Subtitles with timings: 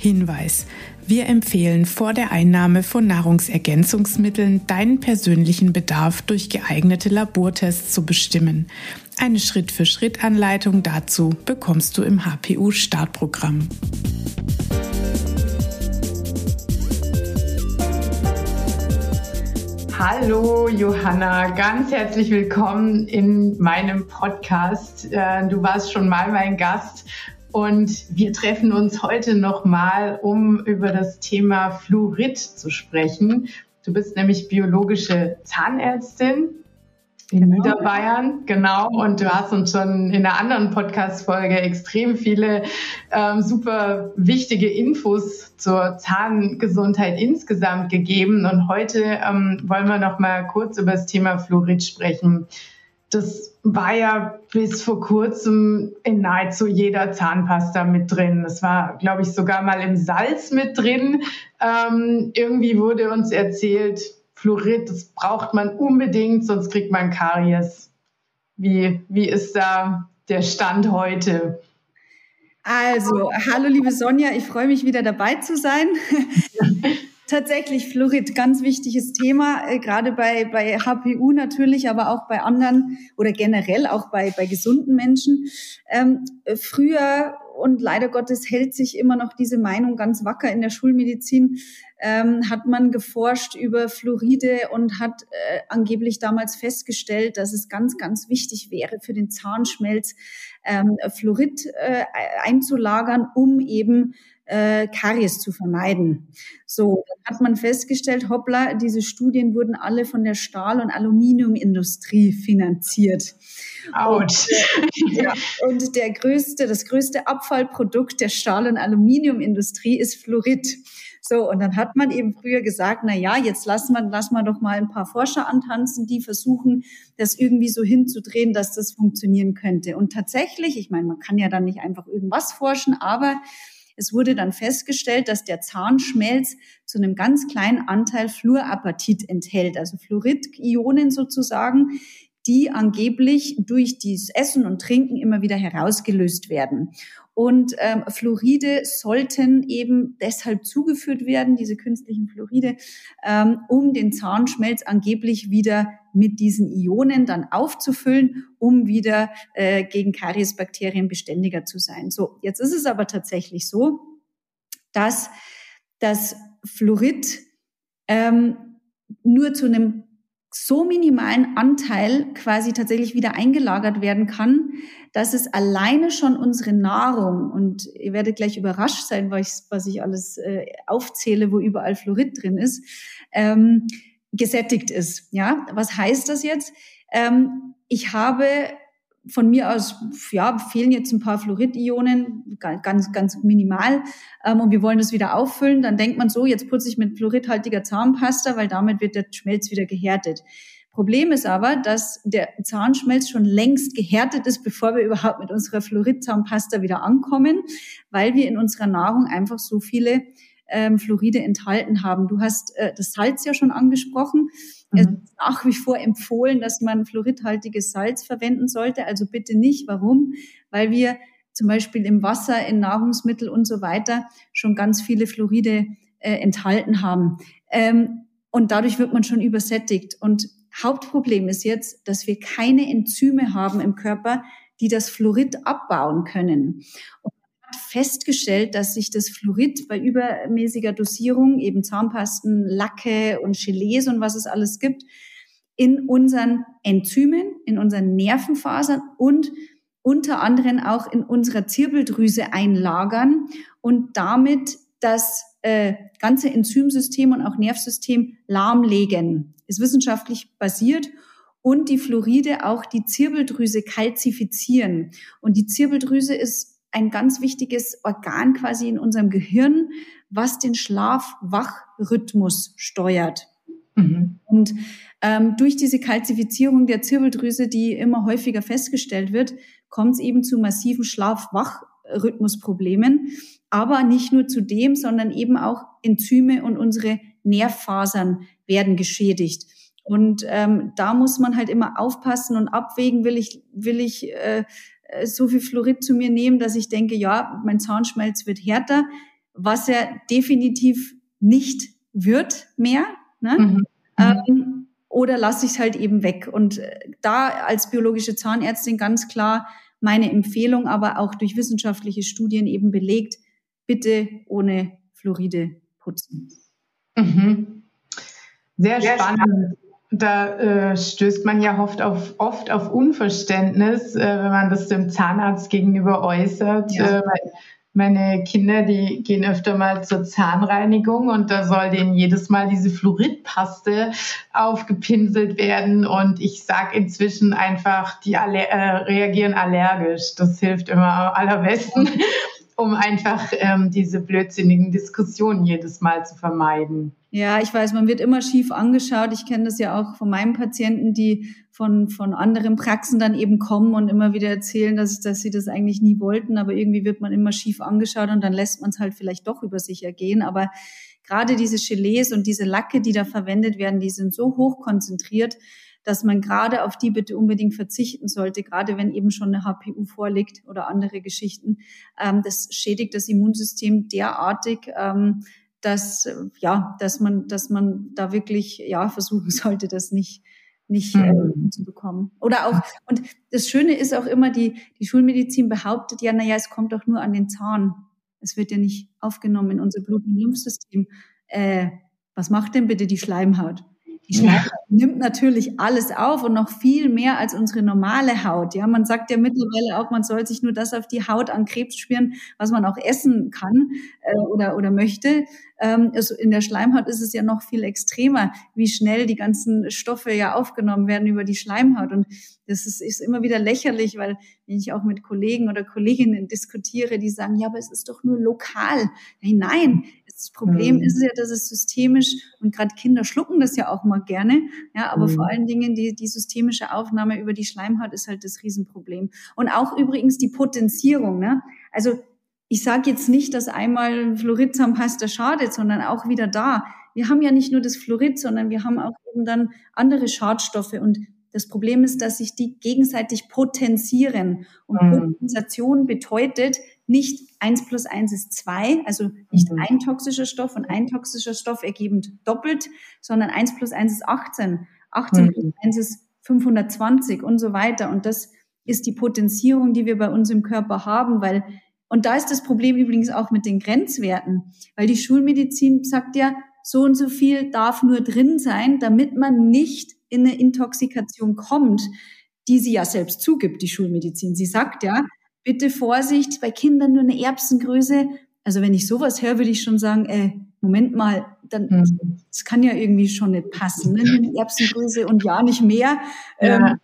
[0.00, 0.64] Hinweis.
[1.06, 8.68] Wir empfehlen vor der Einnahme von Nahrungsergänzungsmitteln deinen persönlichen Bedarf durch geeignete Labortests zu bestimmen.
[9.18, 13.68] Eine Schritt-für-Schritt-Anleitung dazu bekommst du im HPU-Startprogramm.
[19.98, 25.12] Hallo Johanna, ganz herzlich willkommen in meinem Podcast.
[25.12, 27.04] Äh, du warst schon mal mein Gast
[27.52, 33.48] und wir treffen uns heute nochmal, um über das Thema Fluorid zu sprechen.
[33.84, 36.50] Du bist nämlich biologische Zahnärztin
[37.30, 37.56] in genau.
[37.56, 38.88] Niederbayern, genau.
[38.88, 42.64] Und du hast uns schon in einer anderen Podcast-Folge extrem viele
[43.12, 48.44] ähm, super wichtige Infos zur Zahngesundheit insgesamt gegeben.
[48.44, 52.46] Und heute ähm, wollen wir noch mal kurz über das Thema Fluorid sprechen.
[53.10, 58.42] Das war ja bis vor kurzem in nahezu jeder Zahnpasta mit drin.
[58.42, 61.22] Das war, glaube ich, sogar mal im Salz mit drin.
[61.60, 64.00] Ähm, irgendwie wurde uns erzählt,
[64.34, 67.90] Fluorid, das braucht man unbedingt, sonst kriegt man Karies.
[68.56, 71.60] Wie, wie ist da der Stand heute?
[72.62, 75.88] Also, hallo liebe Sonja, ich freue mich wieder dabei zu sein.
[77.30, 82.98] Tatsächlich Fluorid, ganz wichtiges Thema, äh, gerade bei, bei HPU natürlich, aber auch bei anderen
[83.16, 85.44] oder generell auch bei, bei gesunden Menschen.
[85.88, 86.24] Ähm,
[86.56, 91.58] früher und leider Gottes hält sich immer noch diese Meinung ganz wacker in der Schulmedizin,
[92.00, 97.96] ähm, hat man geforscht über Fluoride und hat äh, angeblich damals festgestellt, dass es ganz,
[97.96, 100.16] ganz wichtig wäre für den Zahnschmelz,
[100.64, 102.06] ähm, Fluorid äh,
[102.42, 104.14] einzulagern, um eben
[104.50, 106.28] äh, Karies zu vermeiden.
[106.66, 112.32] So, dann hat man festgestellt, hoppla, diese Studien wurden alle von der Stahl- und Aluminiumindustrie
[112.32, 113.34] finanziert.
[113.92, 114.48] Autsch.
[114.82, 115.34] Und, äh, ja,
[115.68, 120.66] und der größte, das größte Abfallprodukt der Stahl- und Aluminiumindustrie ist Fluorid.
[121.22, 124.42] So, und dann hat man eben früher gesagt, na ja, jetzt lassen wir, lassen wir
[124.42, 126.82] doch mal ein paar Forscher antanzen, die versuchen,
[127.18, 129.96] das irgendwie so hinzudrehen, dass das funktionieren könnte.
[129.96, 133.36] Und tatsächlich, ich meine, man kann ja dann nicht einfach irgendwas forschen, aber
[134.00, 136.56] es wurde dann festgestellt, dass der Zahnschmelz
[136.86, 142.00] zu einem ganz kleinen Anteil Fluorapatit enthält, also Fluorid-Ionen sozusagen,
[142.46, 146.92] die angeblich durch dieses Essen und Trinken immer wieder herausgelöst werden.
[147.34, 152.76] Und ähm, Fluoride sollten eben deshalb zugeführt werden, diese künstlichen Fluoride,
[153.22, 160.12] ähm, um den Zahnschmelz angeblich wieder mit diesen Ionen dann aufzufüllen, um wieder äh, gegen
[160.12, 162.10] Kariesbakterien beständiger zu sein.
[162.10, 164.00] So, jetzt ist es aber tatsächlich so,
[164.92, 165.30] dass
[165.98, 167.40] das Fluorid
[168.08, 168.56] ähm,
[169.22, 170.04] nur zu einem
[170.52, 174.72] so minimalen Anteil quasi tatsächlich wieder eingelagert werden kann,
[175.12, 179.86] dass es alleine schon unsere Nahrung, und ihr werdet gleich überrascht sein, was ich, was
[179.86, 182.84] ich alles äh, aufzähle, wo überall Fluorid drin ist,
[183.32, 183.86] ähm,
[184.32, 185.28] gesättigt ist.
[185.32, 186.72] Ja, was heißt das jetzt?
[187.12, 188.44] Ähm, ich habe
[189.28, 189.96] von mir aus,
[190.32, 194.02] ja, fehlen jetzt ein paar Fluorid-Ionen, ganz, ganz minimal,
[194.44, 197.18] ähm, und wir wollen das wieder auffüllen, dann denkt man so, jetzt putze ich mit
[197.18, 200.42] fluoridhaltiger Zahnpasta, weil damit wird der Schmelz wieder gehärtet.
[200.92, 205.82] Problem ist aber, dass der Zahnschmelz schon längst gehärtet ist, bevor wir überhaupt mit unserer
[205.82, 207.62] Fluorid-Zahnpasta wieder ankommen,
[208.10, 210.22] weil wir in unserer Nahrung einfach so viele
[210.70, 212.28] ähm, Fluoride enthalten haben.
[212.28, 214.48] Du hast äh, das Salz ja schon angesprochen.
[214.90, 214.98] Mhm.
[214.98, 219.06] Es ist nach wie vor empfohlen, dass man fluoridhaltiges Salz verwenden sollte.
[219.06, 219.88] Also bitte nicht.
[219.88, 220.34] Warum?
[220.70, 221.16] Weil wir
[221.52, 225.86] zum Beispiel im Wasser, in Nahrungsmittel und so weiter schon ganz viele Fluoride
[226.20, 227.38] äh, enthalten haben.
[227.70, 230.16] Ähm, und dadurch wird man schon übersättigt.
[230.20, 230.48] Und
[230.82, 234.42] Hauptproblem ist jetzt, dass wir keine Enzyme haben im Körper,
[234.80, 236.82] die das Fluorid abbauen können.
[237.22, 237.32] Und
[237.76, 244.34] festgestellt, dass sich das Fluorid bei übermäßiger Dosierung, eben Zahnpasten, Lacke und Gelees und was
[244.34, 245.02] es alles gibt,
[245.76, 249.50] in unseren Enzymen, in unseren Nervenfasern und
[250.02, 253.46] unter anderem auch in unserer Zirbeldrüse einlagern
[253.80, 259.54] und damit das äh, ganze Enzymsystem und auch Nervsystem lahmlegen.
[259.66, 261.08] Ist wissenschaftlich basiert
[261.62, 265.10] und die Fluoride auch die Zirbeldrüse kalzifizieren.
[265.40, 269.90] Und die Zirbeldrüse ist ein ganz wichtiges Organ quasi in unserem Gehirn,
[270.30, 273.46] was den Schlaf-Wach-Rhythmus steuert.
[273.94, 274.40] Mhm.
[274.44, 274.74] Und
[275.22, 279.54] ähm, durch diese Kalzifizierung der Zirbeldrüse, die immer häufiger festgestellt wird,
[279.88, 283.28] kommt es eben zu massiven Schlaf-Wach-Rhythmusproblemen.
[283.70, 289.66] Aber nicht nur zu dem, sondern eben auch Enzyme und unsere Nervfasern werden geschädigt.
[290.02, 294.64] Und ähm, da muss man halt immer aufpassen und abwägen, will ich, will ich äh,
[295.24, 299.04] so viel Fluorid zu mir nehmen, dass ich denke, ja, mein Zahnschmelz wird härter,
[299.54, 303.04] was er definitiv nicht wird mehr.
[303.40, 303.56] Ne?
[303.58, 303.84] Mhm.
[304.18, 306.48] Ähm, oder lasse ich es halt eben weg.
[306.50, 309.68] Und äh, da als biologische Zahnärztin ganz klar
[310.00, 313.36] meine Empfehlung, aber auch durch wissenschaftliche Studien eben belegt,
[313.86, 316.48] bitte ohne Fluoride putzen.
[317.16, 317.82] Mhm.
[318.76, 319.40] Sehr, Sehr spannend.
[319.40, 319.78] spannend.
[320.12, 325.08] Da äh, stößt man ja oft auf, oft auf Unverständnis, äh, wenn man das dem
[325.08, 326.92] Zahnarzt gegenüber äußert.
[326.92, 327.18] Ja.
[327.18, 327.22] Äh,
[327.92, 332.88] meine Kinder, die gehen öfter mal zur Zahnreinigung und da soll denen jedes Mal diese
[332.88, 334.12] Fluoridpaste
[334.52, 340.36] aufgepinselt werden und ich sage inzwischen einfach, die aller äh, reagieren allergisch.
[340.36, 342.08] Das hilft immer am allerbesten,
[342.80, 347.12] um einfach ähm, diese blödsinnigen Diskussionen jedes Mal zu vermeiden.
[347.30, 349.32] Ja, ich weiß, man wird immer schief angeschaut.
[349.32, 353.58] Ich kenne das ja auch von meinen Patienten, die von, von anderen Praxen dann eben
[353.58, 357.20] kommen und immer wieder erzählen, dass, dass sie das eigentlich nie wollten, aber irgendwie wird
[357.20, 360.42] man immer schief angeschaut und dann lässt man es halt vielleicht doch über sich ergehen.
[360.42, 360.70] Aber
[361.24, 365.56] gerade diese Gelees und diese Lacke, die da verwendet werden, die sind so hoch konzentriert,
[366.04, 370.04] dass man gerade auf die bitte unbedingt verzichten sollte, gerade wenn eben schon eine HPU
[370.04, 371.78] vorliegt oder andere Geschichten.
[372.18, 375.44] Ähm, das schädigt das Immunsystem derartig, ähm,
[375.80, 380.42] dass ja, dass man, dass man da wirklich ja versuchen sollte, das nicht
[380.88, 381.66] nicht mhm.
[381.66, 382.32] äh, zu bekommen.
[382.40, 386.56] Oder auch und das Schöne ist auch immer die die Schulmedizin behauptet ja, na ja,
[386.56, 387.94] es kommt doch nur an den Zahn.
[388.40, 391.06] Es wird ja nicht aufgenommen in unser Blut- und Lymphsystem.
[391.46, 391.90] Äh,
[392.34, 393.84] was macht denn bitte die Schleimhaut?
[394.30, 398.76] Die Schleimhaut nimmt natürlich alles auf und noch viel mehr als unsere normale Haut.
[398.76, 401.64] Ja, man sagt ja mittlerweile auch, man soll sich nur das auf die Haut an
[401.64, 403.90] Krebs spüren, was man auch essen kann
[404.22, 405.46] äh, oder oder möchte.
[405.80, 409.90] Ähm, also in der Schleimhaut ist es ja noch viel extremer, wie schnell die ganzen
[409.90, 412.12] Stoffe ja aufgenommen werden über die Schleimhaut.
[412.12, 412.26] Und
[412.68, 414.36] das ist, ist immer wieder lächerlich, weil
[414.66, 418.22] wenn ich auch mit Kollegen oder Kolleginnen diskutiere, die sagen, ja, aber es ist doch
[418.22, 419.10] nur lokal.
[419.40, 420.04] Nein,
[420.40, 421.02] das Problem mhm.
[421.02, 424.62] ist ja, dass es systemisch und gerade Kinder schlucken das ja auch mal gerne.
[424.94, 425.34] Ja, aber mhm.
[425.34, 429.30] vor allen Dingen die, die systemische Aufnahme über die Schleimhaut ist halt das Riesenproblem.
[429.54, 431.38] Und auch übrigens die Potenzierung.
[431.38, 431.60] Ne?
[431.92, 432.20] Also
[432.68, 436.84] ich sage jetzt nicht, dass einmal Fluoridzahnpasta schadet, sondern auch wieder da.
[437.14, 440.94] Wir haben ja nicht nur das Fluorid, sondern wir haben auch eben dann andere Schadstoffe
[440.94, 441.18] und
[441.52, 444.66] das Problem ist, dass sich die gegenseitig potenzieren.
[444.86, 445.32] Und mhm.
[445.32, 446.78] Potenzation bedeutet,
[447.10, 449.84] nicht eins plus eins ist zwei, also nicht mhm.
[449.88, 452.88] ein toxischer Stoff und ein toxischer Stoff ergebend doppelt,
[453.20, 454.86] sondern eins plus eins ist 18.
[455.10, 455.52] 18 mhm.
[455.52, 458.10] plus eins ist 520 und so weiter.
[458.10, 458.52] Und das
[458.84, 461.64] ist die Potenzierung, die wir bei uns im Körper haben, weil,
[462.08, 466.54] und da ist das Problem übrigens auch mit den Grenzwerten, weil die Schulmedizin sagt ja,
[466.84, 472.02] so und so viel darf nur drin sein, damit man nicht in eine Intoxikation kommt,
[472.68, 474.54] die sie ja selbst zugibt, die Schulmedizin.
[474.54, 475.24] Sie sagt ja,
[475.70, 478.28] bitte Vorsicht, bei Kindern nur eine Erbsengröße.
[478.64, 480.50] Also wenn ich sowas höre, würde ich schon sagen, äh,
[480.80, 482.38] Moment mal, dann, mhm.
[482.50, 484.14] das kann ja irgendwie schon nicht passen.
[484.14, 484.22] Ne?
[484.22, 486.18] Eine Erbsengröße und ja nicht mehr.
[486.60, 486.88] Ja.
[486.88, 486.98] Ähm,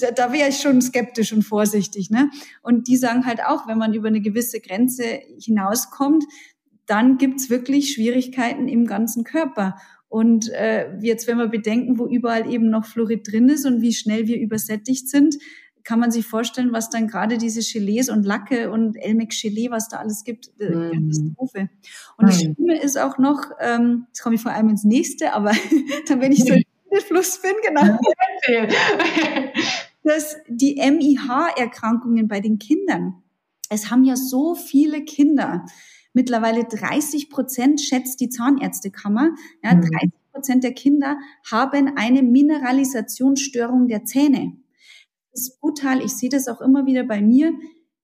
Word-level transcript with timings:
da, 0.00 0.10
da 0.10 0.32
wäre 0.34 0.50
ich 0.50 0.58
schon 0.58 0.82
skeptisch 0.82 1.32
und 1.32 1.44
vorsichtig. 1.44 2.10
Ne? 2.10 2.28
Und 2.60 2.88
die 2.88 2.98
sagen 2.98 3.24
halt 3.24 3.40
auch, 3.42 3.66
wenn 3.66 3.78
man 3.78 3.94
über 3.94 4.08
eine 4.08 4.20
gewisse 4.20 4.60
Grenze 4.60 5.04
hinauskommt, 5.40 6.24
dann 6.84 7.16
gibt's 7.16 7.48
wirklich 7.48 7.94
Schwierigkeiten 7.94 8.68
im 8.68 8.86
ganzen 8.86 9.24
Körper. 9.24 9.76
Und 10.08 10.50
äh, 10.50 10.94
jetzt, 11.00 11.26
wenn 11.26 11.38
wir 11.38 11.48
bedenken, 11.48 11.98
wo 11.98 12.06
überall 12.06 12.52
eben 12.52 12.68
noch 12.68 12.84
Fluorid 12.84 13.32
drin 13.32 13.48
ist 13.48 13.64
und 13.64 13.80
wie 13.80 13.94
schnell 13.94 14.26
wir 14.26 14.38
übersättigt 14.38 15.08
sind, 15.08 15.36
kann 15.88 16.00
man 16.00 16.10
sich 16.10 16.26
vorstellen, 16.26 16.70
was 16.70 16.90
dann 16.90 17.08
gerade 17.08 17.38
diese 17.38 17.62
Gelees 17.62 18.10
und 18.10 18.26
Lacke 18.26 18.70
und 18.70 18.96
Elmex 18.96 19.40
Gelee, 19.40 19.70
was 19.70 19.88
da 19.88 19.96
alles 19.96 20.22
gibt, 20.22 20.50
äh, 20.60 20.68
mhm. 20.68 20.92
Katastrophe. 20.92 21.70
Und 22.18 22.28
das 22.28 22.44
mhm. 22.44 22.54
Schlimme 22.56 22.78
ist 22.78 22.98
auch 22.98 23.16
noch, 23.16 23.40
ähm, 23.58 24.04
jetzt 24.08 24.22
komme 24.22 24.34
ich 24.34 24.42
vor 24.42 24.52
allem 24.52 24.68
ins 24.68 24.84
nächste, 24.84 25.32
aber 25.32 25.52
dann, 26.08 26.20
wenn 26.20 26.32
ich 26.32 26.44
so 26.44 26.52
im 26.52 27.00
Fluss 27.06 27.40
bin, 27.40 27.52
genau, 27.66 27.98
dass 30.02 30.36
die 30.46 30.74
MIH-Erkrankungen 30.76 32.28
bei 32.28 32.40
den 32.40 32.58
Kindern, 32.58 33.22
es 33.70 33.90
haben 33.90 34.04
ja 34.04 34.16
so 34.16 34.54
viele 34.54 35.06
Kinder, 35.06 35.64
mittlerweile 36.12 36.64
30 36.64 37.30
Prozent 37.30 37.80
schätzt 37.80 38.20
die 38.20 38.28
Zahnärztekammer, 38.28 39.30
ja, 39.64 39.70
30 39.70 39.88
mhm. 39.88 40.32
Prozent 40.34 40.64
der 40.64 40.74
Kinder 40.74 41.16
haben 41.50 41.94
eine 41.96 42.22
Mineralisationsstörung 42.22 43.88
der 43.88 44.04
Zähne 44.04 44.58
ist 45.40 45.60
brutal. 45.60 46.02
Ich 46.04 46.12
sehe 46.12 46.30
das 46.30 46.48
auch 46.48 46.60
immer 46.60 46.86
wieder 46.86 47.04
bei 47.04 47.20
mir. 47.20 47.52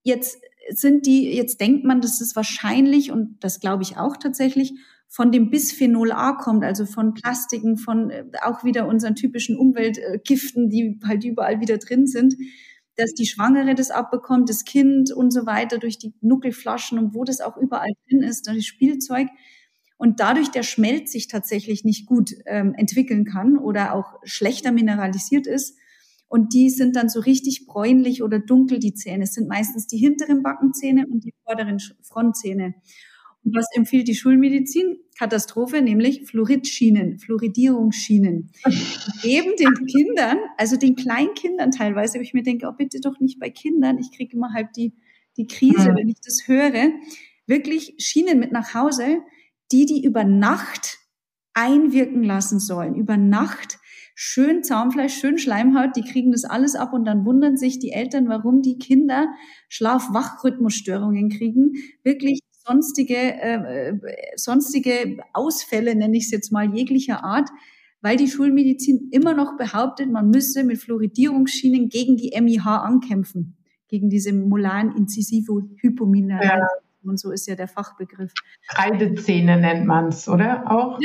Jetzt 0.02 0.38
sind 0.70 1.06
die, 1.06 1.34
jetzt 1.34 1.60
denkt 1.60 1.84
man, 1.84 2.00
dass 2.00 2.20
es 2.20 2.36
wahrscheinlich, 2.36 3.10
und 3.10 3.36
das 3.40 3.60
glaube 3.60 3.82
ich 3.82 3.96
auch 3.96 4.16
tatsächlich, 4.16 4.74
von 5.08 5.30
dem 5.30 5.50
Bisphenol 5.50 6.10
A 6.10 6.32
kommt, 6.32 6.64
also 6.64 6.86
von 6.86 7.14
Plastiken, 7.14 7.76
von 7.76 8.10
äh, 8.10 8.24
auch 8.42 8.64
wieder 8.64 8.88
unseren 8.88 9.14
typischen 9.14 9.56
Umweltgiften, 9.56 10.70
die 10.70 10.98
halt 11.06 11.24
überall 11.24 11.60
wieder 11.60 11.78
drin 11.78 12.06
sind, 12.06 12.34
dass 12.96 13.14
die 13.14 13.26
Schwangere 13.26 13.74
das 13.74 13.90
abbekommt, 13.90 14.48
das 14.48 14.64
Kind 14.64 15.12
und 15.12 15.32
so 15.32 15.46
weiter 15.46 15.78
durch 15.78 15.98
die 15.98 16.14
Nuckelflaschen 16.20 16.98
und 16.98 17.14
wo 17.14 17.24
das 17.24 17.40
auch 17.40 17.56
überall 17.56 17.92
drin 18.08 18.22
ist, 18.22 18.46
das 18.48 18.64
Spielzeug 18.64 19.28
und 19.98 20.20
dadurch 20.20 20.50
der 20.50 20.62
Schmelz 20.62 21.12
sich 21.12 21.28
tatsächlich 21.28 21.84
nicht 21.84 22.06
gut 22.06 22.32
ähm, 22.46 22.74
entwickeln 22.74 23.24
kann 23.24 23.56
oder 23.56 23.94
auch 23.94 24.14
schlechter 24.24 24.72
mineralisiert 24.72 25.46
ist 25.46 25.76
Und 26.28 26.52
die 26.54 26.70
sind 26.70 26.96
dann 26.96 27.08
so 27.08 27.20
richtig 27.20 27.66
bräunlich 27.66 28.22
oder 28.22 28.38
dunkel, 28.38 28.78
die 28.78 28.94
Zähne. 28.94 29.24
Es 29.24 29.34
sind 29.34 29.48
meistens 29.48 29.86
die 29.86 29.98
hinteren 29.98 30.42
Backenzähne 30.42 31.06
und 31.06 31.24
die 31.24 31.34
vorderen 31.44 31.78
Frontzähne. 32.02 32.74
Und 33.44 33.54
was 33.54 33.66
empfiehlt 33.74 34.08
die 34.08 34.14
Schulmedizin? 34.14 34.96
Katastrophe, 35.18 35.82
nämlich 35.82 36.26
Fluoridschienen, 36.26 37.18
Fluoridierungsschienen. 37.18 38.50
Geben 39.22 39.52
den 39.58 39.86
Kindern, 39.86 40.38
also 40.56 40.76
den 40.76 40.96
Kleinkindern 40.96 41.70
teilweise, 41.70 42.18
wo 42.18 42.22
ich 42.22 42.34
mir 42.34 42.42
denke, 42.42 42.66
oh 42.68 42.72
bitte 42.72 43.00
doch 43.00 43.20
nicht 43.20 43.38
bei 43.38 43.50
Kindern, 43.50 43.98
ich 43.98 44.10
kriege 44.16 44.34
immer 44.34 44.52
halb 44.54 44.72
die, 44.72 44.94
die 45.36 45.46
Krise, 45.46 45.92
mhm. 45.92 45.96
wenn 45.96 46.08
ich 46.08 46.20
das 46.24 46.48
höre, 46.48 46.90
wirklich 47.46 47.94
Schienen 47.98 48.40
mit 48.40 48.50
nach 48.50 48.74
Hause, 48.74 49.18
die 49.70 49.84
die 49.86 50.02
über 50.02 50.24
Nacht 50.24 50.98
einwirken 51.52 52.24
lassen 52.24 52.58
sollen, 52.58 52.94
über 52.94 53.16
Nacht 53.16 53.78
schön 54.14 54.62
Zahnfleisch, 54.62 55.14
schön 55.14 55.38
Schleimhaut, 55.38 55.96
die 55.96 56.02
kriegen 56.02 56.32
das 56.32 56.44
alles 56.44 56.76
ab 56.76 56.92
und 56.92 57.04
dann 57.04 57.24
wundern 57.24 57.56
sich 57.56 57.78
die 57.78 57.90
Eltern, 57.90 58.28
warum 58.28 58.62
die 58.62 58.78
Kinder 58.78 59.28
Schlaf-Wach-Rhythmusstörungen 59.68 61.30
kriegen, 61.30 61.72
wirklich 62.02 62.40
sonstige, 62.66 63.16
äh, 63.16 63.88
äh, 63.88 63.98
sonstige 64.36 65.18
Ausfälle, 65.32 65.94
nenne 65.94 66.16
ich 66.16 66.24
es 66.24 66.30
jetzt 66.30 66.52
mal, 66.52 66.74
jeglicher 66.74 67.24
Art, 67.24 67.50
weil 68.00 68.16
die 68.16 68.28
Schulmedizin 68.28 69.08
immer 69.12 69.34
noch 69.34 69.56
behauptet, 69.56 70.10
man 70.10 70.30
müsse 70.30 70.64
mit 70.64 70.78
Fluoridierungsschienen 70.78 71.88
gegen 71.88 72.16
die 72.16 72.38
MIH 72.40 72.66
ankämpfen, 72.66 73.56
gegen 73.88 74.10
diese 74.10 74.32
molaren 74.32 74.94
incisivo 74.96 75.62
hypomineralisation. 75.80 76.60
Ja. 76.60 77.10
Und 77.10 77.20
so 77.20 77.32
ist 77.32 77.46
ja 77.46 77.54
der 77.54 77.68
Fachbegriff. 77.68 78.32
Kreidezähne 78.68 79.58
nennt 79.58 79.86
man 79.86 80.08
es, 80.08 80.26
oder? 80.26 80.70
Auch? 80.70 80.98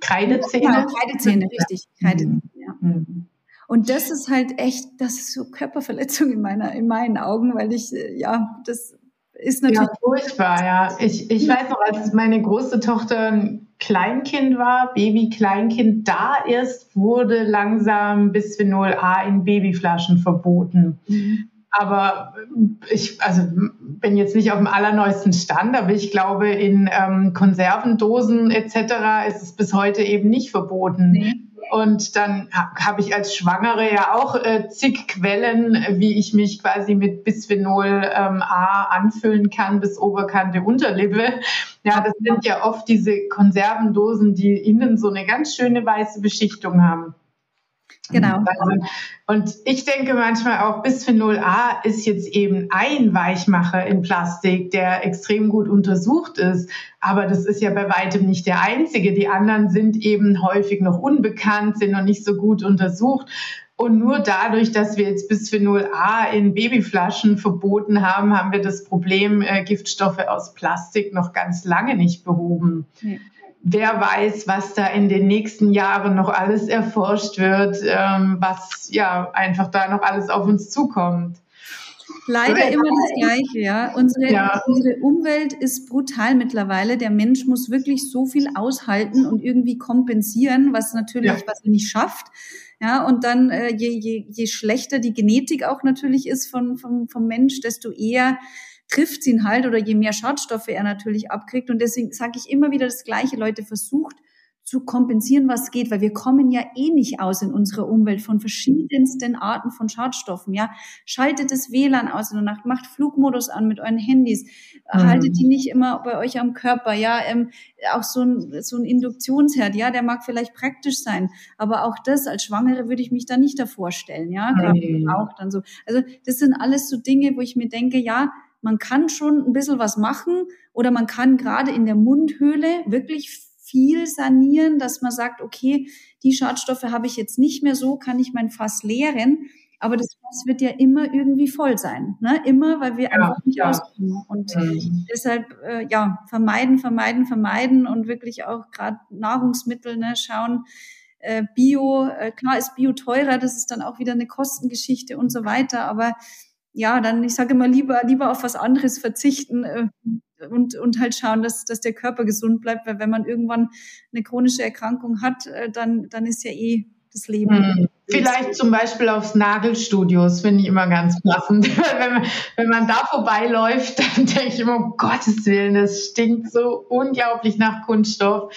Kreidezähne? 0.00 0.64
Ja, 0.64 0.86
Kreidezähne, 0.86 1.46
richtig. 1.50 1.84
Kreidezähne, 2.00 2.40
mhm. 2.80 3.04
ja. 3.04 3.28
Und 3.68 3.90
das 3.90 4.10
ist 4.10 4.30
halt 4.30 4.58
echt, 4.58 4.86
das 4.98 5.14
ist 5.14 5.34
so 5.34 5.44
Körperverletzung 5.44 6.32
in 6.32 6.40
meiner, 6.40 6.72
in 6.72 6.88
meinen 6.88 7.18
Augen, 7.18 7.54
weil 7.54 7.72
ich, 7.72 7.92
äh, 7.92 8.18
ja, 8.18 8.60
das 8.64 8.96
ist 9.34 9.62
natürlich. 9.62 9.88
Ja, 9.88 9.94
furchtbar, 10.00 10.64
ja. 10.64 10.96
Ich, 11.00 11.30
ich 11.30 11.46
weiß 11.46 11.68
noch, 11.68 11.80
als 11.80 12.12
meine 12.12 12.40
große 12.40 12.80
Tochter 12.80 13.30
ein 13.30 13.68
Kleinkind 13.78 14.58
war, 14.58 14.92
Baby-Kleinkind, 14.94 16.08
da 16.08 16.36
erst 16.48 16.96
wurde 16.96 17.44
langsam 17.44 18.32
Bisphenol 18.32 18.94
A 18.94 19.22
in 19.22 19.44
Babyflaschen 19.44 20.18
verboten. 20.18 20.98
Mhm. 21.06 21.50
Aber 21.70 22.34
ich 22.90 23.20
also 23.20 23.42
bin 23.80 24.16
jetzt 24.16 24.34
nicht 24.34 24.52
auf 24.52 24.58
dem 24.58 24.66
allerneuesten 24.66 25.32
Stand, 25.32 25.76
aber 25.76 25.90
ich 25.92 26.10
glaube, 26.10 26.48
in 26.48 26.88
ähm, 26.90 27.34
Konservendosen 27.34 28.50
etc. 28.50 29.28
ist 29.28 29.42
es 29.42 29.52
bis 29.52 29.74
heute 29.74 30.02
eben 30.02 30.30
nicht 30.30 30.50
verboten. 30.50 31.10
Nee. 31.10 31.34
Und 31.70 32.16
dann 32.16 32.48
habe 32.52 33.00
ich 33.02 33.14
als 33.14 33.34
Schwangere 33.34 33.92
ja 33.92 34.14
auch 34.14 34.36
äh, 34.36 34.68
zig 34.68 35.06
Quellen, 35.06 35.84
wie 35.98 36.18
ich 36.18 36.32
mich 36.32 36.62
quasi 36.62 36.94
mit 36.94 37.24
Bisphenol 37.24 37.86
ähm, 37.86 38.42
A 38.42 38.84
anfüllen 38.84 39.50
kann 39.50 39.80
bis 39.80 39.98
Oberkante 39.98 40.62
Unterlippe. 40.62 41.40
Ja, 41.84 42.00
das 42.00 42.14
sind 42.20 42.44
ja 42.44 42.64
oft 42.64 42.88
diese 42.88 43.28
Konservendosen, 43.28 44.34
die 44.34 44.56
innen 44.56 44.96
so 44.96 45.08
eine 45.08 45.26
ganz 45.26 45.54
schöne 45.56 45.84
weiße 45.84 46.22
Beschichtung 46.22 46.82
haben. 46.82 47.14
Genau. 48.10 48.44
Und 49.26 49.54
ich 49.64 49.84
denke 49.84 50.14
manchmal 50.14 50.60
auch, 50.60 50.82
Bisphenol 50.82 51.38
A 51.38 51.80
ist 51.84 52.06
jetzt 52.06 52.28
eben 52.28 52.68
ein 52.70 53.12
Weichmacher 53.12 53.86
in 53.86 54.02
Plastik, 54.02 54.70
der 54.70 55.04
extrem 55.04 55.48
gut 55.48 55.68
untersucht 55.68 56.38
ist. 56.38 56.70
Aber 57.00 57.26
das 57.26 57.44
ist 57.44 57.60
ja 57.60 57.70
bei 57.70 57.88
weitem 57.88 58.26
nicht 58.26 58.46
der 58.46 58.62
einzige. 58.62 59.12
Die 59.12 59.28
anderen 59.28 59.68
sind 59.68 59.96
eben 59.96 60.42
häufig 60.42 60.80
noch 60.80 60.98
unbekannt, 60.98 61.78
sind 61.78 61.92
noch 61.92 62.02
nicht 62.02 62.24
so 62.24 62.36
gut 62.36 62.62
untersucht. 62.62 63.26
Und 63.76 63.98
nur 63.98 64.18
dadurch, 64.18 64.72
dass 64.72 64.96
wir 64.96 65.08
jetzt 65.08 65.28
Bisphenol 65.28 65.88
A 65.92 66.24
in 66.24 66.54
Babyflaschen 66.54 67.38
verboten 67.38 68.02
haben, 68.02 68.36
haben 68.36 68.50
wir 68.50 68.60
das 68.60 68.82
Problem 68.82 69.40
äh, 69.40 69.62
Giftstoffe 69.62 70.18
aus 70.18 70.54
Plastik 70.54 71.14
noch 71.14 71.32
ganz 71.32 71.64
lange 71.64 71.94
nicht 71.94 72.24
behoben. 72.24 72.86
Ja 73.02 73.18
wer 73.62 74.00
weiß, 74.00 74.46
was 74.46 74.74
da 74.74 74.86
in 74.86 75.08
den 75.08 75.26
nächsten 75.26 75.72
Jahren 75.72 76.14
noch 76.14 76.28
alles 76.28 76.68
erforscht 76.68 77.38
wird, 77.38 77.78
ähm, 77.84 78.38
was 78.40 78.88
ja 78.90 79.30
einfach 79.32 79.70
da 79.70 79.88
noch 79.88 80.02
alles 80.02 80.30
auf 80.30 80.46
uns 80.46 80.70
zukommt. 80.70 81.38
Leider 82.26 82.70
immer 82.70 82.84
das 82.84 83.20
Gleiche, 83.20 83.60
ja. 83.60 83.94
Unsere, 83.94 84.30
ja. 84.30 84.62
unsere 84.66 84.96
Umwelt 85.00 85.54
ist 85.54 85.88
brutal 85.88 86.34
mittlerweile. 86.34 86.98
Der 86.98 87.10
Mensch 87.10 87.46
muss 87.46 87.70
wirklich 87.70 88.10
so 88.10 88.26
viel 88.26 88.48
aushalten 88.54 89.26
und 89.26 89.42
irgendwie 89.42 89.78
kompensieren, 89.78 90.72
was 90.72 90.92
natürlich, 90.92 91.32
ja. 91.32 91.46
was 91.46 91.64
er 91.64 91.70
nicht 91.70 91.88
schafft. 91.88 92.26
Ja, 92.80 93.04
und 93.06 93.24
dann, 93.24 93.50
äh, 93.50 93.74
je, 93.74 93.90
je, 93.90 94.26
je 94.28 94.46
schlechter 94.46 94.98
die 94.98 95.12
Genetik 95.12 95.64
auch 95.64 95.82
natürlich 95.82 96.28
ist 96.28 96.48
von, 96.48 96.76
vom, 96.76 97.08
vom 97.08 97.26
Mensch, 97.26 97.60
desto 97.60 97.90
eher 97.90 98.38
trifft 98.88 99.26
ihn 99.26 99.44
halt 99.44 99.66
oder 99.66 99.78
je 99.78 99.94
mehr 99.94 100.12
Schadstoffe 100.12 100.68
er 100.68 100.82
natürlich 100.82 101.30
abkriegt. 101.30 101.70
Und 101.70 101.80
deswegen 101.80 102.12
sage 102.12 102.32
ich 102.36 102.50
immer 102.50 102.70
wieder 102.70 102.86
das 102.86 103.04
Gleiche, 103.04 103.36
Leute, 103.36 103.62
versucht 103.64 104.16
zu 104.68 104.84
kompensieren, 104.84 105.48
was 105.48 105.70
geht, 105.70 105.90
weil 105.90 106.02
wir 106.02 106.12
kommen 106.12 106.50
ja 106.50 106.60
eh 106.76 106.90
nicht 106.90 107.20
aus 107.20 107.40
in 107.40 107.54
unserer 107.54 107.88
Umwelt 107.88 108.20
von 108.20 108.38
verschiedensten 108.38 109.34
Arten 109.34 109.70
von 109.70 109.88
Schadstoffen, 109.88 110.52
ja. 110.52 110.70
Schaltet 111.06 111.50
das 111.50 111.72
WLAN 111.72 112.08
aus 112.08 112.32
in 112.32 112.36
der 112.36 112.44
Nacht, 112.44 112.66
macht 112.66 112.86
Flugmodus 112.86 113.48
an 113.48 113.66
mit 113.66 113.80
euren 113.80 113.96
Handys, 113.96 114.44
mhm. 114.92 115.04
haltet 115.04 115.38
die 115.38 115.46
nicht 115.46 115.70
immer 115.70 116.02
bei 116.02 116.18
euch 116.18 116.38
am 116.38 116.52
Körper, 116.52 116.92
ja. 116.92 117.18
Ähm, 117.26 117.48
auch 117.94 118.02
so 118.02 118.20
ein, 118.20 118.62
so 118.62 118.76
ein 118.76 118.84
Induktionsherd, 118.84 119.74
ja, 119.74 119.90
der 119.90 120.02
mag 120.02 120.22
vielleicht 120.22 120.52
praktisch 120.52 120.98
sein, 120.98 121.30
aber 121.56 121.84
auch 121.84 121.96
das 122.04 122.26
als 122.26 122.44
Schwangere 122.44 122.90
würde 122.90 123.00
ich 123.00 123.10
mich 123.10 123.24
da 123.24 123.38
nicht 123.38 123.58
davor 123.58 123.90
stellen, 123.90 124.30
ja. 124.30 124.52
Mhm. 124.52 125.08
Auch 125.08 125.32
dann 125.38 125.50
so. 125.50 125.62
Also 125.86 126.02
das 126.26 126.36
sind 126.36 126.52
alles 126.52 126.90
so 126.90 126.98
Dinge, 126.98 127.34
wo 127.36 127.40
ich 127.40 127.56
mir 127.56 127.70
denke, 127.70 127.96
ja, 127.96 128.32
man 128.60 128.78
kann 128.78 129.08
schon 129.08 129.46
ein 129.46 129.52
bisschen 129.52 129.78
was 129.78 129.96
machen 129.96 130.44
oder 130.72 130.90
man 130.90 131.06
kann 131.06 131.36
gerade 131.36 131.70
in 131.70 131.86
der 131.86 131.94
Mundhöhle 131.94 132.82
wirklich 132.86 133.48
viel 133.68 134.06
sanieren, 134.06 134.78
dass 134.78 135.02
man 135.02 135.12
sagt, 135.12 135.42
okay, 135.42 135.88
die 136.22 136.32
Schadstoffe 136.32 136.84
habe 136.84 137.06
ich 137.06 137.16
jetzt 137.16 137.38
nicht 137.38 137.62
mehr 137.62 137.74
so, 137.74 137.96
kann 137.96 138.18
ich 138.18 138.32
mein 138.32 138.50
Fass 138.50 138.82
leeren. 138.82 139.50
Aber 139.80 139.96
das 139.96 140.16
Fass 140.20 140.44
wird 140.46 140.60
ja 140.60 140.70
immer 140.70 141.12
irgendwie 141.14 141.46
voll 141.46 141.78
sein, 141.78 142.16
ne? 142.20 142.40
Immer, 142.44 142.80
weil 142.80 142.96
wir 142.96 143.04
ja, 143.04 143.10
einfach 143.10 143.44
nicht 143.44 143.58
ja. 143.58 143.70
auskommen. 143.70 144.24
Und 144.26 144.56
mhm. 144.56 145.06
deshalb, 145.12 145.56
äh, 145.62 145.86
ja, 145.88 146.18
vermeiden, 146.28 146.78
vermeiden, 146.78 147.26
vermeiden 147.26 147.86
und 147.86 148.08
wirklich 148.08 148.44
auch 148.44 148.70
gerade 148.72 148.98
Nahrungsmittel, 149.10 149.96
ne, 149.96 150.14
schauen, 150.16 150.64
äh, 151.20 151.44
Bio, 151.54 152.08
äh, 152.08 152.32
klar 152.32 152.58
ist 152.58 152.74
Bio 152.74 152.92
teurer, 152.92 153.38
das 153.38 153.56
ist 153.56 153.70
dann 153.70 153.82
auch 153.82 154.00
wieder 154.00 154.12
eine 154.12 154.26
Kostengeschichte 154.26 155.16
und 155.16 155.30
so 155.30 155.44
weiter, 155.44 155.84
aber 155.84 156.14
ja, 156.72 157.00
dann, 157.00 157.24
ich 157.24 157.34
sage 157.34 157.54
immer, 157.54 157.68
lieber, 157.68 158.00
lieber 158.06 158.30
auf 158.30 158.42
was 158.42 158.56
anderes 158.56 158.98
verzichten 158.98 159.64
äh, 159.64 159.88
und, 160.50 160.76
und 160.76 161.00
halt 161.00 161.14
schauen, 161.14 161.42
dass, 161.42 161.64
dass 161.64 161.80
der 161.80 161.92
Körper 161.92 162.24
gesund 162.24 162.60
bleibt, 162.60 162.86
weil 162.86 162.98
wenn 162.98 163.10
man 163.10 163.24
irgendwann 163.24 163.68
eine 164.12 164.22
chronische 164.22 164.62
Erkrankung 164.62 165.20
hat, 165.22 165.46
äh, 165.46 165.70
dann, 165.70 166.08
dann 166.08 166.26
ist 166.26 166.44
ja 166.44 166.52
eh 166.52 166.86
das 167.12 167.28
Leben. 167.28 167.56
Hm. 167.56 167.88
Vielleicht 168.10 168.54
zum 168.54 168.70
Beispiel 168.70 169.08
aufs 169.08 169.34
Nagelstudios, 169.34 170.40
finde 170.40 170.62
ich 170.62 170.66
immer 170.66 170.86
ganz 170.86 171.20
passend. 171.22 171.66
wenn, 171.98 172.14
man, 172.14 172.26
wenn 172.56 172.68
man 172.68 172.86
da 172.86 173.02
vorbeiläuft, 173.10 173.98
dann 174.16 174.26
denke 174.26 174.48
ich 174.48 174.60
immer, 174.60 174.76
um 174.76 174.94
Gottes 174.96 175.44
Willen, 175.46 175.74
das 175.74 176.06
stinkt 176.06 176.50
so 176.50 176.84
unglaublich 176.88 177.58
nach 177.58 177.84
Kunststoff. 177.86 178.54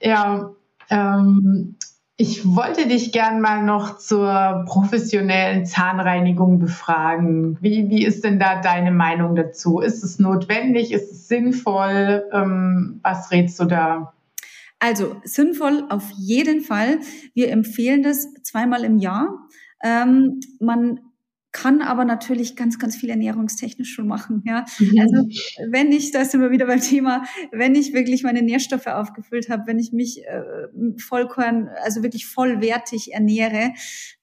Ja, 0.00 0.50
ähm, 0.90 1.76
ich 2.18 2.46
wollte 2.46 2.88
dich 2.88 3.12
gern 3.12 3.40
mal 3.42 3.62
noch 3.62 3.98
zur 3.98 4.64
professionellen 4.66 5.66
Zahnreinigung 5.66 6.58
befragen. 6.58 7.58
Wie, 7.60 7.90
wie 7.90 8.06
ist 8.06 8.24
denn 8.24 8.38
da 8.38 8.60
deine 8.62 8.90
Meinung 8.90 9.36
dazu? 9.36 9.80
Ist 9.80 10.02
es 10.02 10.18
notwendig? 10.18 10.92
Ist 10.92 11.12
es 11.12 11.28
sinnvoll? 11.28 12.24
Ähm, 12.32 13.00
was 13.02 13.30
rätst 13.30 13.60
du 13.60 13.66
da? 13.66 14.14
Also 14.78 15.16
sinnvoll 15.24 15.84
auf 15.90 16.10
jeden 16.16 16.62
Fall. 16.62 17.00
Wir 17.34 17.50
empfehlen 17.50 18.02
das 18.02 18.32
zweimal 18.42 18.84
im 18.84 18.98
Jahr. 18.98 19.46
Ähm, 19.84 20.40
man 20.58 21.00
kann 21.56 21.80
aber 21.80 22.04
natürlich 22.04 22.54
ganz, 22.54 22.78
ganz 22.78 22.96
viel 22.96 23.08
ernährungstechnisch 23.08 23.90
schon 23.90 24.06
machen. 24.06 24.42
Ja, 24.44 24.66
mhm. 24.78 25.00
also 25.00 25.28
wenn 25.70 25.90
ich, 25.90 26.10
da 26.10 26.22
sind 26.22 26.42
wir 26.42 26.50
wieder 26.50 26.66
beim 26.66 26.82
Thema, 26.82 27.24
wenn 27.50 27.74
ich 27.74 27.94
wirklich 27.94 28.22
meine 28.22 28.42
Nährstoffe 28.42 28.86
aufgefüllt 28.86 29.48
habe, 29.48 29.62
wenn 29.66 29.78
ich 29.78 29.90
mich 29.90 30.22
äh, 30.26 30.42
vollkorn, 30.98 31.70
also 31.82 32.02
wirklich 32.02 32.26
vollwertig 32.26 33.14
ernähre, 33.14 33.72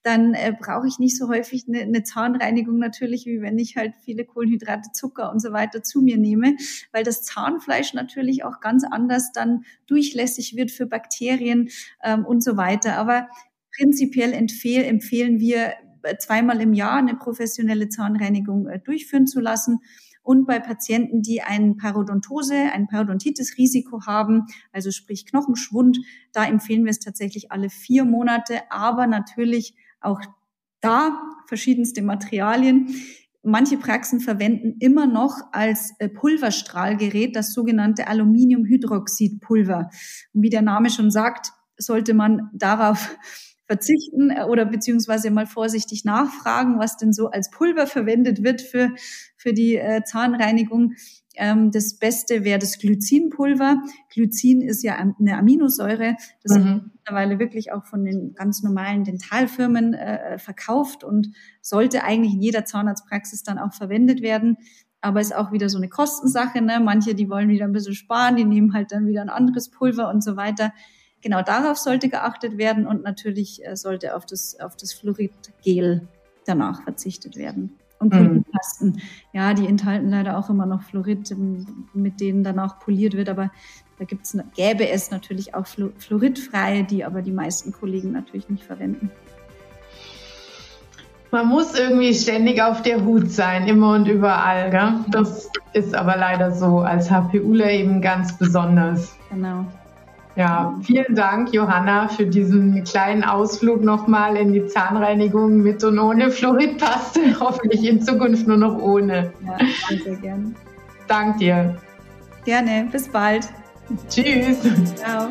dann 0.04 0.36
äh, 0.36 0.54
brauche 0.58 0.88
ich 0.88 1.00
nicht 1.00 1.18
so 1.18 1.28
häufig 1.28 1.66
eine, 1.68 1.82
eine 1.82 2.04
Zahnreinigung 2.04 2.78
natürlich, 2.78 3.26
wie 3.26 3.42
wenn 3.42 3.58
ich 3.58 3.78
halt 3.78 3.96
viele 4.06 4.26
Kohlenhydrate, 4.26 4.92
Zucker 4.94 5.32
und 5.32 5.42
so 5.42 5.52
weiter 5.52 5.82
zu 5.82 6.04
mir 6.04 6.18
nehme, 6.18 6.56
weil 6.92 7.04
das 7.04 7.24
Zahnfleisch 7.24 7.96
natürlich 7.96 8.44
auch 8.44 8.60
ganz 8.60 8.84
anders 8.84 9.32
dann 9.32 9.64
durchlässig 9.88 10.56
wird 10.56 10.70
für 10.70 10.86
Bakterien 10.86 11.70
ähm, 12.04 12.26
und 12.26 12.44
so 12.44 12.58
weiter. 12.58 12.98
Aber 12.98 13.28
prinzipiell 13.76 14.34
empfehl, 14.34 14.84
empfehlen 14.84 15.40
wir 15.40 15.74
zweimal 16.20 16.62
im 16.62 16.74
Jahr 16.74 16.98
eine 16.98 17.16
professionelle 17.16 17.90
Zahnreinigung 17.90 18.68
äh, 18.68 18.80
durchführen 18.80 19.28
zu 19.28 19.40
lassen. 19.40 19.80
Und 20.24 20.46
bei 20.48 20.60
Patienten, 20.60 21.22
die 21.22 21.42
ein 21.42 21.76
Parodontose, 21.76 22.56
ein 22.56 22.88
Parodontitis-Risiko 22.88 24.06
haben, 24.06 24.46
also 24.72 24.90
sprich 24.90 25.26
Knochenschwund, 25.26 26.00
da 26.32 26.46
empfehlen 26.46 26.86
wir 26.86 26.92
es 26.92 27.00
tatsächlich 27.00 27.52
alle 27.52 27.70
vier 27.70 28.06
Monate, 28.06 28.62
aber 28.70 29.06
natürlich 29.06 29.76
auch 30.00 30.22
da 30.80 31.22
verschiedenste 31.48 32.02
Materialien. 32.02 32.96
Manche 33.42 33.78
Praxen 33.78 34.22
verwenden 34.22 34.78
immer 34.80 35.06
noch 35.06 35.36
als 35.52 35.94
äh, 36.00 36.08
Pulverstrahlgerät 36.08 37.36
das 37.36 37.54
sogenannte 37.54 38.08
Aluminiumhydroxidpulver. 38.08 39.90
Und 40.34 40.42
wie 40.42 40.50
der 40.50 40.62
Name 40.62 40.90
schon 40.90 41.12
sagt, 41.12 41.52
sollte 41.78 42.14
man 42.14 42.50
darauf 42.54 43.18
verzichten 43.66 44.30
äh, 44.30 44.44
oder 44.44 44.66
beziehungsweise 44.66 45.32
mal 45.32 45.48
vorsichtig 45.48 46.06
nachfragen, 46.06 46.80
was 46.80 46.98
denn 46.98 47.14
so 47.14 47.30
als 47.30 47.50
Pulver 47.50 47.88
verwendet 47.88 48.44
wird 48.44 48.62
für, 48.62 48.92
für 49.38 49.54
die 49.54 49.76
äh, 49.76 50.04
Zahnreinigung. 50.04 50.94
Ähm, 51.36 51.72
das 51.72 51.98
Beste 51.98 52.44
wäre 52.44 52.60
das 52.60 52.78
Glycinpulver. 52.78 53.82
Glycin 54.14 54.62
ist 54.62 54.84
ja 54.84 54.96
eine 54.96 55.38
Aminosäure, 55.38 56.16
das 56.44 56.58
mhm. 56.58 56.66
wird 56.66 56.84
mittlerweile 56.94 57.40
wirklich 57.40 57.72
auch 57.72 57.86
von 57.86 58.06
den 58.06 58.34
ganz 58.36 58.62
normalen 58.62 59.04
Dentalfirmen 59.04 59.94
äh, 59.94 60.38
verkauft 60.38 61.04
und 61.04 61.30
sollte 61.62 62.04
eigentlich 62.04 62.34
in 62.34 62.42
jeder 62.42 62.66
Zahnarztpraxis 62.66 63.44
dann 63.44 63.58
auch 63.58 63.74
verwendet 63.74 64.22
werden. 64.22 64.58
Aber 65.02 65.20
ist 65.20 65.36
auch 65.36 65.52
wieder 65.52 65.68
so 65.68 65.78
eine 65.78 65.90
Kostensache. 65.90 66.62
Ne? 66.62 66.80
Manche, 66.80 67.14
die 67.14 67.30
wollen 67.30 67.50
wieder 67.50 67.66
ein 67.66 67.74
bisschen 67.74 67.96
sparen, 67.96 68.38
die 68.38 68.46
nehmen 68.46 68.74
halt 68.74 68.94
dann 68.94 69.06
wieder 69.06 69.22
ein 69.22 69.30
anderes 69.30 69.70
Pulver 69.70 70.10
und 70.10 70.24
so 70.24 70.38
weiter. 70.38 70.72
Genau 71.24 71.42
darauf 71.42 71.78
sollte 71.78 72.10
geachtet 72.10 72.58
werden 72.58 72.86
und 72.86 73.04
natürlich 73.04 73.66
äh, 73.66 73.78
sollte 73.78 74.16
auf 74.16 74.26
das, 74.26 74.60
auf 74.60 74.76
das 74.76 74.92
Fluoridgel 74.94 76.08
danach 76.46 76.84
verzichtet 76.84 77.38
werden. 77.38 77.80
Und 78.00 78.14
mhm. 78.14 78.44
ja, 79.32 79.54
die 79.54 79.66
enthalten 79.66 80.10
leider 80.10 80.38
auch 80.38 80.50
immer 80.50 80.66
noch 80.66 80.84
Fluorid, 80.84 81.32
ähm, 81.32 81.86
mit 81.94 82.20
denen 82.20 82.44
danach 82.44 82.80
poliert 82.80 83.14
wird, 83.14 83.30
aber 83.30 83.50
da 83.98 84.04
gibt's, 84.04 84.38
gäbe 84.56 84.90
es 84.90 85.12
natürlich 85.12 85.56
auch 85.56 85.66
fluoridfreie, 85.66 86.84
die 86.84 87.06
aber 87.06 87.22
die 87.22 87.32
meisten 87.32 87.72
Kollegen 87.72 88.12
natürlich 88.12 88.50
nicht 88.50 88.66
verwenden. 88.66 89.10
Man 91.32 91.48
muss 91.48 91.80
irgendwie 91.80 92.14
ständig 92.14 92.62
auf 92.62 92.82
der 92.82 93.06
Hut 93.06 93.32
sein, 93.32 93.66
immer 93.68 93.96
und 93.96 94.08
überall. 94.08 94.70
Gell? 94.70 95.06
Das 95.10 95.50
ist 95.72 95.96
aber 95.96 96.18
leider 96.18 96.52
so 96.52 96.80
als 96.80 97.10
HPUler 97.10 97.72
eben 97.72 98.02
ganz 98.02 98.38
besonders. 98.38 99.16
Genau. 99.32 99.66
Ja, 100.36 100.76
vielen 100.82 101.14
Dank, 101.16 101.54
Johanna, 101.54 102.08
für 102.08 102.26
diesen 102.26 102.84
kleinen 102.84 103.24
Ausflug 103.24 103.84
nochmal 103.84 104.36
in 104.36 104.52
die 104.52 104.66
Zahnreinigung 104.66 105.58
mit 105.58 105.84
und 105.84 106.00
ohne 106.00 106.32
Fluoridpaste. 106.32 107.22
Hoffentlich 107.40 107.84
in 107.88 108.02
Zukunft 108.02 108.48
nur 108.48 108.58
noch 108.58 108.78
ohne. 108.80 109.32
Ja, 109.46 109.58
sehr 110.04 110.16
gerne. 110.16 110.54
Dank 111.08 111.38
dir. 111.38 111.76
Gerne, 112.46 112.88
bis 112.92 113.08
bald. 113.08 113.48
Tschüss. 114.10 114.60
Ciao. 114.96 115.30